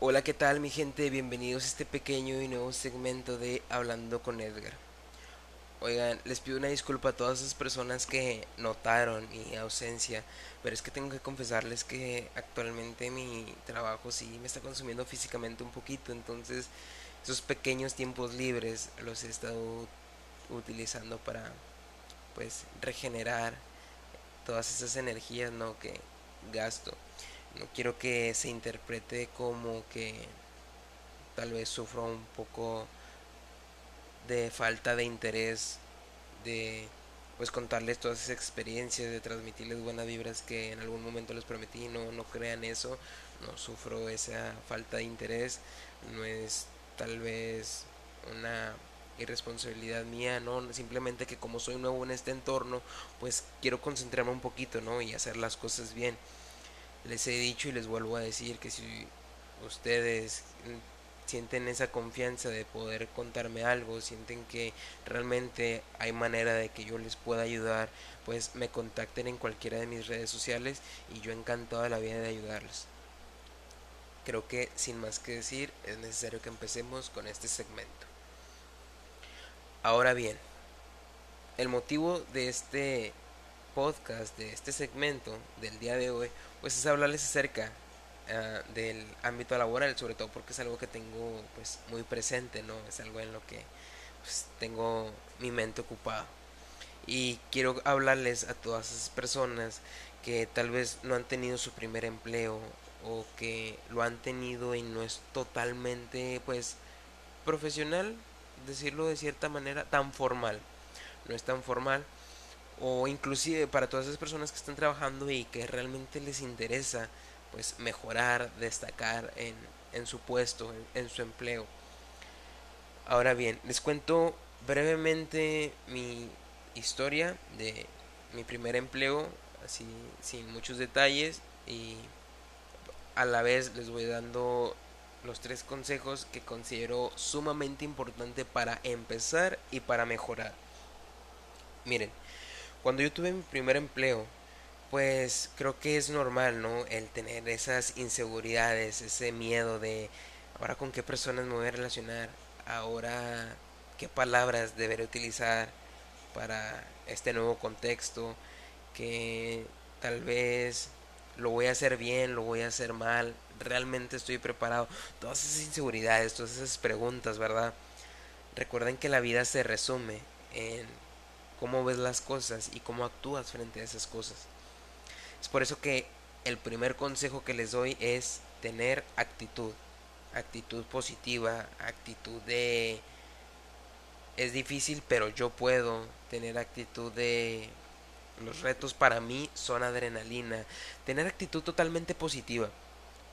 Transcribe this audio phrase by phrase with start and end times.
[0.00, 1.10] Hola, ¿qué tal mi gente?
[1.10, 4.72] Bienvenidos a este pequeño y nuevo segmento de Hablando con Edgar.
[5.80, 10.22] Oigan, les pido una disculpa a todas esas personas que notaron mi ausencia,
[10.62, 15.64] pero es que tengo que confesarles que actualmente mi trabajo sí me está consumiendo físicamente
[15.64, 16.68] un poquito, entonces
[17.24, 19.88] esos pequeños tiempos libres los he estado
[20.48, 21.50] utilizando para
[22.36, 23.52] pues regenerar
[24.46, 25.76] todas esas energías ¿no?
[25.80, 26.00] que
[26.52, 26.96] gasto
[27.58, 30.14] no quiero que se interprete como que
[31.36, 32.86] tal vez sufro un poco
[34.26, 35.78] de falta de interés
[36.44, 36.86] de
[37.36, 41.86] pues contarles todas esas experiencias, de transmitirles buenas vibras que en algún momento les prometí,
[41.86, 42.98] no, no crean eso,
[43.46, 45.60] no sufro esa falta de interés,
[46.12, 46.66] no es
[46.96, 47.84] tal vez
[48.32, 48.74] una
[49.18, 52.82] irresponsabilidad mía, no, simplemente que como soy nuevo en este entorno,
[53.20, 55.00] pues quiero concentrarme un poquito, ¿no?
[55.00, 56.16] Y hacer las cosas bien
[57.04, 59.06] les he dicho y les vuelvo a decir que si
[59.66, 60.44] ustedes
[61.26, 64.72] sienten esa confianza de poder contarme algo, sienten que
[65.04, 67.90] realmente hay manera de que yo les pueda ayudar,
[68.24, 70.80] pues me contacten en cualquiera de mis redes sociales
[71.14, 72.86] y yo encantado la vida de ayudarles.
[74.24, 78.06] Creo que sin más que decir es necesario que empecemos con este segmento.
[79.82, 80.36] Ahora bien,
[81.58, 83.12] el motivo de este
[83.74, 86.30] podcast, de este segmento del día de hoy,
[86.60, 87.70] pues es hablarles acerca
[88.28, 92.74] uh, del ámbito laboral, sobre todo porque es algo que tengo pues muy presente, ¿no?
[92.88, 93.62] Es algo en lo que
[94.22, 96.26] pues, tengo mi mente ocupada.
[97.06, 99.80] Y quiero hablarles a todas esas personas
[100.24, 102.60] que tal vez no han tenido su primer empleo
[103.04, 106.76] o que lo han tenido y no es totalmente pues
[107.44, 108.14] profesional,
[108.66, 110.60] decirlo de cierta manera, tan formal.
[111.26, 112.04] No es tan formal
[112.80, 117.08] o inclusive para todas esas personas que están trabajando y que realmente les interesa
[117.52, 119.54] pues mejorar, destacar en,
[119.92, 121.66] en su puesto, en, su empleo.
[123.06, 124.34] Ahora bien, les cuento
[124.66, 126.28] brevemente mi
[126.74, 127.86] historia de
[128.32, 129.28] mi primer empleo,
[129.64, 129.86] así
[130.20, 131.96] sin muchos detalles y
[133.14, 134.76] a la vez les voy dando
[135.24, 140.52] los tres consejos que considero sumamente importante para empezar y para mejorar.
[141.84, 142.10] Miren,
[142.82, 144.26] cuando yo tuve mi primer empleo,
[144.90, 146.86] pues creo que es normal, ¿no?
[146.86, 150.08] El tener esas inseguridades, ese miedo de
[150.58, 152.30] ahora con qué personas me voy a relacionar,
[152.66, 153.56] ahora
[153.98, 155.68] qué palabras deberé utilizar
[156.34, 158.34] para este nuevo contexto,
[158.94, 159.66] que
[160.00, 160.88] tal vez
[161.36, 164.88] lo voy a hacer bien, lo voy a hacer mal, realmente estoy preparado.
[165.20, 167.74] Todas esas inseguridades, todas esas preguntas, ¿verdad?
[168.56, 170.20] Recuerden que la vida se resume
[170.54, 170.86] en
[171.60, 174.36] cómo ves las cosas y cómo actúas frente a esas cosas.
[175.40, 176.06] Es por eso que
[176.44, 179.72] el primer consejo que les doy es tener actitud,
[180.34, 183.00] actitud positiva, actitud de
[184.36, 187.68] es difícil pero yo puedo, tener actitud de
[188.44, 190.64] los retos para mí son adrenalina,
[191.04, 192.68] tener actitud totalmente positiva.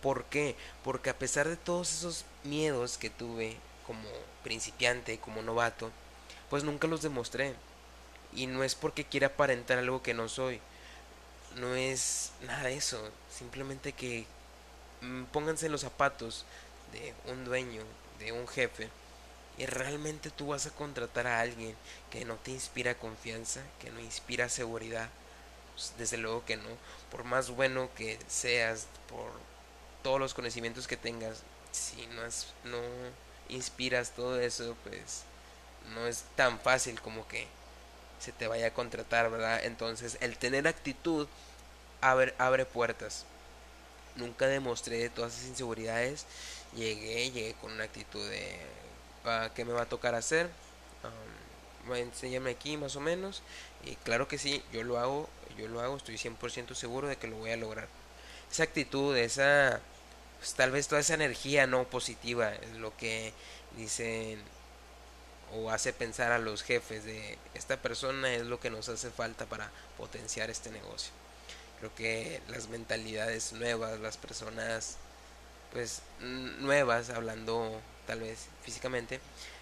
[0.01, 0.55] ¿Por qué?
[0.83, 4.07] Porque a pesar de todos esos miedos que tuve como
[4.43, 5.91] principiante, como novato,
[6.49, 7.55] pues nunca los demostré
[8.35, 10.59] y no es porque quiera aparentar algo que no soy.
[11.55, 13.09] No es nada de eso.
[13.29, 14.25] Simplemente que
[15.01, 16.45] mm, pónganse los zapatos
[16.91, 17.83] de un dueño,
[18.19, 18.89] de un jefe.
[19.57, 21.75] Y realmente tú vas a contratar a alguien
[22.11, 25.09] que no te inspira confianza, que no inspira seguridad.
[25.73, 26.69] Pues, desde luego que no.
[27.11, 29.31] Por más bueno que seas, por
[30.03, 32.79] todos los conocimientos que tengas, si no, es, no
[33.49, 35.23] inspiras todo eso, pues
[35.93, 37.47] no es tan fácil como que
[38.19, 39.63] se te vaya a contratar, ¿verdad?
[39.65, 41.27] Entonces, el tener actitud
[42.01, 43.25] abre, abre puertas.
[44.15, 46.25] Nunca demostré todas esas inseguridades.
[46.75, 48.59] Llegué, llegué con una actitud de
[49.25, 50.49] ah, ¿qué me va a tocar hacer?
[51.87, 53.41] Um, enséñame aquí más o menos.
[53.83, 57.27] Y claro que sí, yo lo hago, yo lo hago, estoy 100% seguro de que
[57.27, 57.87] lo voy a lograr.
[58.51, 59.81] Esa actitud, esa,
[60.39, 63.33] pues, tal vez toda esa energía no positiva es lo que
[63.77, 64.41] dicen
[65.53, 69.45] o hace pensar a los jefes de esta persona es lo que nos hace falta
[69.45, 71.11] para potenciar este negocio.
[71.79, 74.97] Creo que las mentalidades nuevas, las personas
[75.71, 79.19] pues nuevas, hablando tal vez físicamente,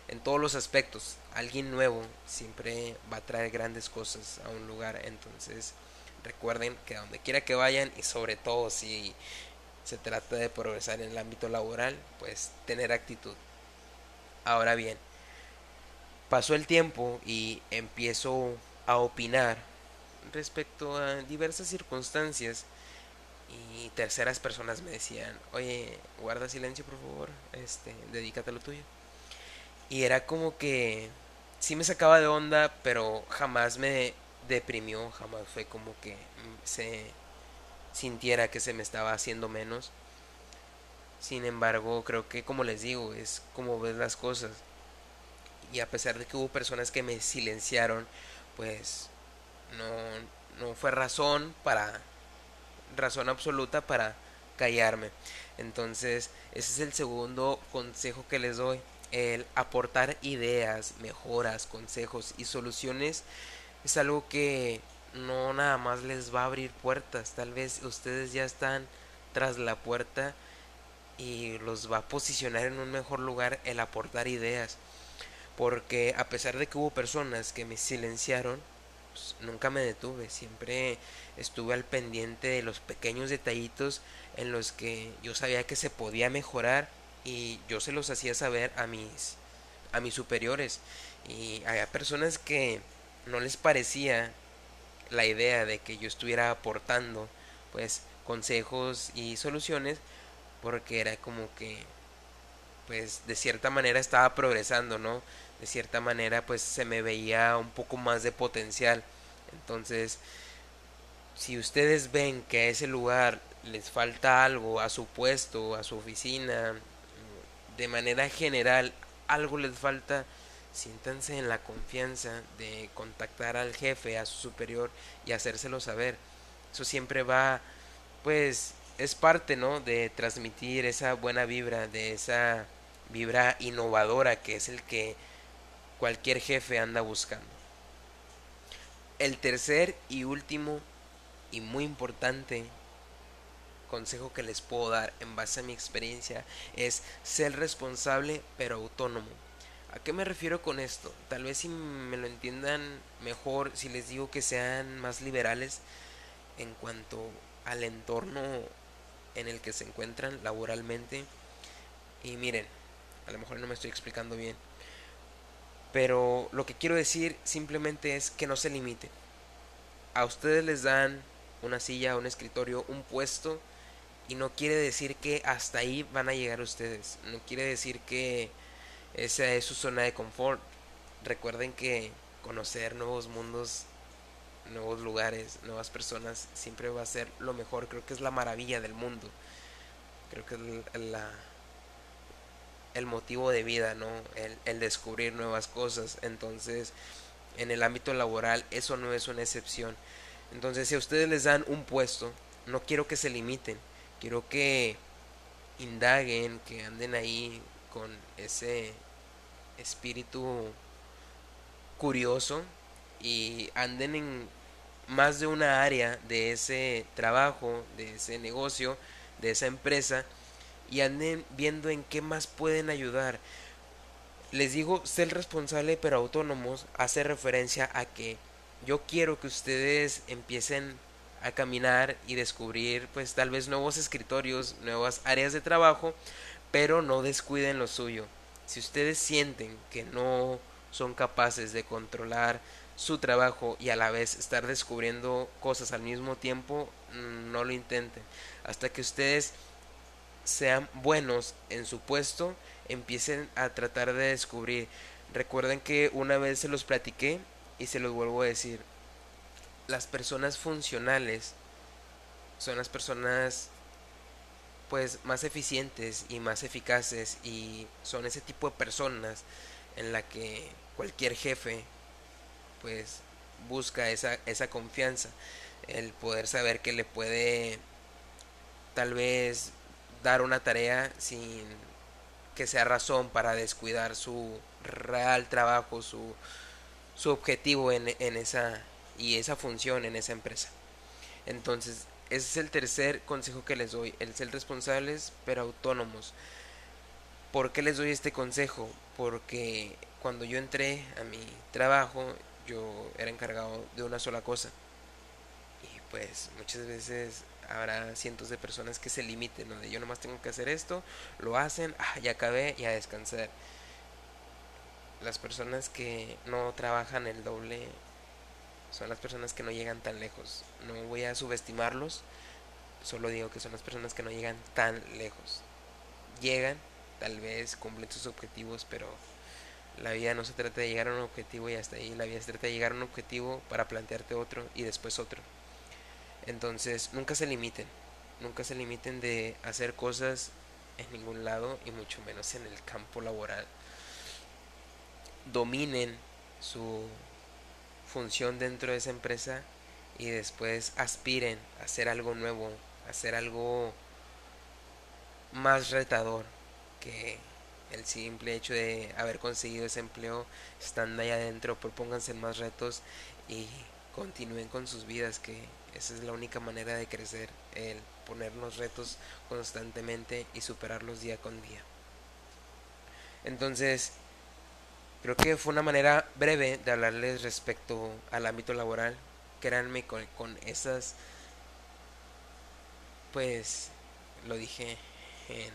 [0.08, 5.02] en todos los aspectos, alguien nuevo siempre va a traer grandes cosas a un lugar,
[5.06, 5.74] entonces
[6.24, 9.16] recuerden que a donde quiera que vayan y sobre todo si
[9.84, 13.34] se trata de progresar en el ámbito laboral, pues tener actitud.
[14.46, 14.98] Ahora bien,
[16.34, 18.58] pasó el tiempo y empiezo
[18.88, 19.56] a opinar
[20.34, 22.66] respecto a diversas circunstancias
[23.76, 28.82] y terceras personas me decían, oye, guarda silencio por favor, este, dedícate a lo tuyo.
[29.92, 31.08] Y era como que
[31.60, 34.16] sí me sacaba de onda, pero jamás me
[34.48, 36.18] deprimió, jamás fue como que
[36.64, 37.12] se
[37.94, 39.92] sintiera que se me estaba haciendo menos.
[41.20, 44.50] Sin embargo, creo que como les digo, es como ves las cosas.
[45.74, 48.08] Y a pesar de que hubo personas que me silenciaron,
[48.56, 49.10] pues
[49.78, 52.02] no, no fue razón para
[52.96, 54.16] razón absoluta para
[54.58, 55.10] callarme.
[55.58, 58.80] Entonces, ese es el segundo consejo que les doy.
[59.12, 63.24] El aportar ideas, mejoras, consejos y soluciones
[63.84, 64.81] es algo que
[65.14, 67.31] no nada más les va a abrir puertas.
[67.31, 68.88] Tal vez ustedes ya están
[69.34, 70.34] tras la puerta
[71.18, 74.78] y los va a posicionar en un mejor lugar el aportar ideas.
[75.58, 78.60] Porque a pesar de que hubo personas que me silenciaron,
[79.12, 80.30] pues, nunca me detuve.
[80.30, 80.98] Siempre
[81.38, 84.02] estuve al pendiente de los pequeños detallitos
[84.38, 86.90] en los que yo sabía que se podía mejorar
[87.24, 89.36] y yo se los hacía saber a mis
[89.92, 90.80] a mis superiores
[91.28, 92.82] y había personas que
[93.28, 94.32] no les parecía
[95.12, 97.30] la idea de que yo estuviera aportando
[97.72, 100.00] pues consejos y soluciones
[100.62, 101.78] porque era como que
[102.88, 105.22] pues de cierta manera estaba progresando, ¿no?
[105.63, 109.01] De cierta manera pues se me veía un poco más de potencial.
[109.54, 110.19] Entonces,
[111.38, 115.95] si ustedes ven que a ese lugar les falta algo, a su puesto, a su
[115.95, 116.75] oficina,
[117.77, 118.92] de manera general,
[119.30, 120.25] algo les falta,
[120.74, 124.92] siéntanse en la confianza de contactar al jefe, a su superior
[125.25, 126.18] y hacérselo saber.
[126.74, 127.62] Eso siempre va,
[128.21, 129.80] pues, es parte, ¿no?
[129.80, 132.65] De transmitir esa buena vibra, de esa
[133.12, 135.15] vibra innovadora que es el que
[136.04, 137.48] cualquier jefe anda buscando.
[139.20, 140.82] El tercer y último
[141.50, 142.66] y muy importante
[143.90, 146.44] consejo que les puedo dar en base a mi experiencia
[146.76, 149.30] es ser responsable pero autónomo.
[149.94, 151.14] ¿A qué me refiero con esto?
[151.30, 152.82] Tal vez si me lo entiendan
[153.22, 155.80] mejor si les digo que sean más liberales
[156.58, 157.30] en cuanto
[157.64, 158.42] al entorno
[159.36, 161.24] en el que se encuentran laboralmente.
[162.24, 162.66] Y miren,
[163.26, 164.58] a lo mejor no me estoy explicando bien.
[165.94, 169.12] Pero lo que quiero decir simplemente es que no se limiten.
[170.16, 171.22] A ustedes les dan
[171.62, 173.62] una silla, un escritorio, un puesto
[174.28, 177.19] y no quiere decir que hasta ahí van a llegar ustedes.
[177.31, 178.50] No quiere decir que
[179.13, 180.60] esa es su zona de confort.
[181.24, 182.12] Recuerden que
[182.42, 183.84] conocer nuevos mundos,
[184.72, 187.88] nuevos lugares, nuevas personas siempre va a ser lo mejor.
[187.88, 189.30] Creo que es la maravilla del mundo.
[190.31, 191.30] Creo que es la,
[192.94, 194.07] el motivo de vida, ¿no?
[194.36, 196.18] El, el descubrir nuevas cosas.
[196.22, 196.94] Entonces,
[197.57, 199.95] en el ámbito laboral, eso no es una excepción.
[200.51, 202.31] Entonces, si a ustedes les dan un puesto,
[202.68, 203.78] no quiero que se limiten
[204.24, 204.95] quiero que
[205.80, 207.62] indaguen, que anden ahí
[207.92, 208.94] con ese
[209.78, 210.72] espíritu
[211.98, 212.63] curioso
[213.19, 214.50] y anden en
[215.10, 218.98] más de una área de ese trabajo, de ese negocio,
[219.42, 220.24] de esa empresa
[220.94, 223.40] y anden viendo en qué más pueden ayudar.
[224.51, 228.38] Les digo ser responsable pero autónomos hace referencia a que
[228.86, 230.95] yo quiero que ustedes empiecen
[231.42, 236.13] a caminar y descubrir pues tal vez nuevos escritorios, nuevas áreas de trabajo,
[236.72, 238.25] pero no descuiden lo suyo.
[238.68, 240.60] Si ustedes sienten que no
[240.91, 242.62] son capaces de controlar
[242.96, 247.74] su trabajo y a la vez estar descubriendo cosas al mismo tiempo, mm, no lo
[247.74, 248.22] intenten.
[248.63, 249.53] Hasta que ustedes
[250.44, 252.56] sean buenos en su puesto,
[252.90, 254.88] empiecen a tratar de descubrir.
[255.34, 257.40] Recuerden que una vez se los platiqué
[257.80, 258.80] y se los vuelvo a decir
[259.88, 261.54] las personas funcionales
[262.58, 263.70] son las personas
[264.90, 269.44] pues más eficientes y más eficaces y son ese tipo de personas
[269.96, 271.84] en la que cualquier jefe
[272.82, 273.20] pues
[273.68, 275.30] busca esa, esa confianza
[275.88, 277.80] el poder saber que le puede
[278.94, 279.72] tal vez
[280.24, 281.63] dar una tarea sin
[282.56, 286.36] que sea razón para descuidar su real trabajo su,
[287.15, 288.82] su objetivo en, en esa
[289.18, 290.70] y esa función en esa empresa.
[291.46, 296.34] Entonces, ese es el tercer consejo que les doy, el ser responsables pero autónomos.
[297.51, 298.89] ¿Por qué les doy este consejo?
[299.18, 301.39] Porque cuando yo entré a mi
[301.72, 302.25] trabajo,
[302.65, 304.70] yo era encargado de una sola cosa.
[305.84, 310.42] Y pues muchas veces habrá cientos de personas que se limiten, donde yo nomás tengo
[310.42, 311.03] que hacer esto,
[311.39, 313.50] lo hacen, ah, ya acabé y a descansar.
[315.22, 317.88] Las personas que no trabajan el doble
[318.92, 320.63] son las personas que no llegan tan lejos.
[320.88, 322.22] No voy a subestimarlos,
[323.03, 325.62] solo digo que son las personas que no llegan tan lejos.
[326.42, 326.77] Llegan,
[327.20, 329.08] tal vez cumplen sus objetivos, pero
[330.01, 332.13] la vida no se trata de llegar a un objetivo y hasta ahí.
[332.15, 335.42] La vida se trata de llegar a un objetivo para plantearte otro y después otro.
[336.48, 337.88] Entonces, nunca se limiten.
[338.42, 340.52] Nunca se limiten de hacer cosas
[340.98, 343.66] en ningún lado y mucho menos en el campo laboral.
[345.52, 346.18] Dominen
[346.60, 347.08] su
[348.08, 349.62] función dentro de esa empresa
[350.18, 352.72] y después aspiren a hacer algo nuevo,
[353.08, 353.94] a hacer algo
[355.52, 356.46] más retador
[357.00, 357.38] que
[357.92, 360.46] el simple hecho de haber conseguido ese empleo,
[360.82, 363.02] estando ahí adentro, propónganse más retos
[363.48, 363.68] y
[364.15, 365.58] continúen con sus vidas, que
[365.96, 369.17] esa es la única manera de crecer, el ponernos retos
[369.50, 371.82] constantemente y superarlos día con día.
[373.43, 374.13] Entonces,
[375.22, 379.15] creo que fue una manera breve de hablarles respecto al ámbito laboral.
[379.62, 381.15] Créanme con, con esas,
[383.32, 383.89] pues,
[384.48, 384.98] lo dije
[385.50, 385.72] en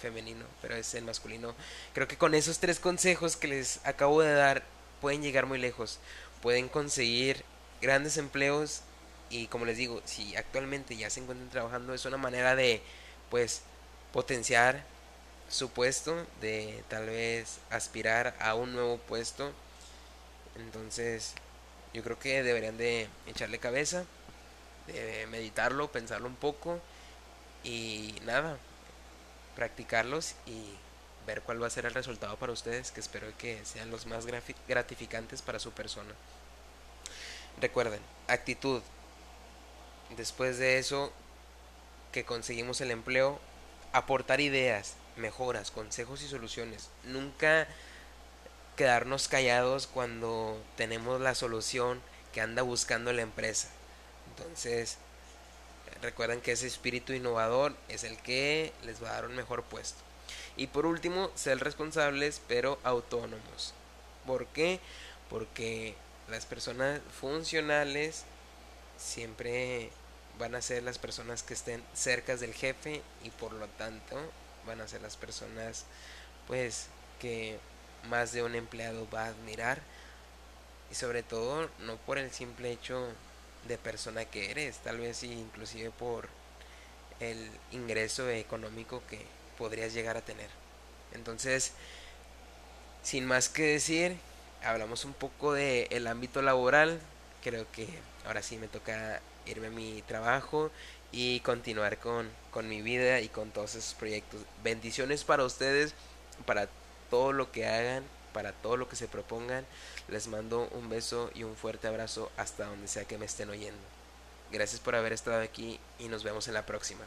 [0.00, 1.54] femenino, pero es en masculino.
[1.94, 4.62] Creo que con esos tres consejos que les acabo de dar
[5.00, 5.98] pueden llegar muy lejos.
[6.46, 7.44] Pueden conseguir
[7.80, 8.82] grandes empleos
[9.30, 12.82] y como les digo, si actualmente ya se encuentran trabajando es una manera de
[13.30, 13.62] pues
[14.12, 14.84] potenciar
[15.48, 19.52] su puesto, de tal vez aspirar a un nuevo puesto.
[20.54, 21.32] Entonces,
[21.92, 24.04] yo creo que deberían de echarle cabeza,
[24.86, 26.78] de meditarlo, pensarlo un poco
[27.64, 28.56] y nada,
[29.56, 30.76] practicarlos y
[31.26, 34.26] ver cuál va a ser el resultado para ustedes, que espero que sean los más
[34.68, 36.14] gratificantes para su persona.
[37.60, 38.82] Recuerden, actitud.
[40.16, 41.12] Después de eso
[42.12, 43.40] que conseguimos el empleo,
[43.92, 46.90] aportar ideas, mejoras, consejos y soluciones.
[47.04, 47.66] Nunca
[48.76, 52.00] quedarnos callados cuando tenemos la solución
[52.32, 53.68] que anda buscando la empresa.
[54.30, 54.98] Entonces,
[56.02, 59.98] recuerden que ese espíritu innovador es el que les va a dar un mejor puesto.
[60.56, 63.74] Y por último, ser responsables pero autónomos.
[64.26, 64.80] ¿Por qué?
[65.28, 65.94] Porque
[66.28, 68.24] las personas funcionales
[68.98, 69.90] siempre
[70.38, 74.16] van a ser las personas que estén cerca del jefe y por lo tanto
[74.66, 75.84] van a ser las personas
[76.46, 76.88] pues
[77.20, 77.58] que
[78.08, 79.80] más de un empleado va a admirar
[80.90, 83.08] y sobre todo no por el simple hecho
[83.66, 86.28] de persona que eres, tal vez inclusive por
[87.20, 89.24] el ingreso económico que
[89.56, 90.48] podrías llegar a tener.
[91.14, 91.72] Entonces,
[93.02, 94.16] sin más que decir,
[94.64, 97.00] hablamos un poco del el ámbito laboral.
[97.42, 97.88] Creo que
[98.26, 100.70] ahora sí me toca irme a mi trabajo
[101.12, 104.40] y continuar con, con mi vida y con todos esos proyectos.
[104.62, 105.94] Bendiciones para ustedes,
[106.44, 106.68] para
[107.10, 109.64] todo lo que hagan, para todo lo que se propongan.
[110.08, 113.80] Les mando un beso y un fuerte abrazo hasta donde sea que me estén oyendo.
[114.50, 117.04] Gracias por haber estado aquí y nos vemos en la próxima.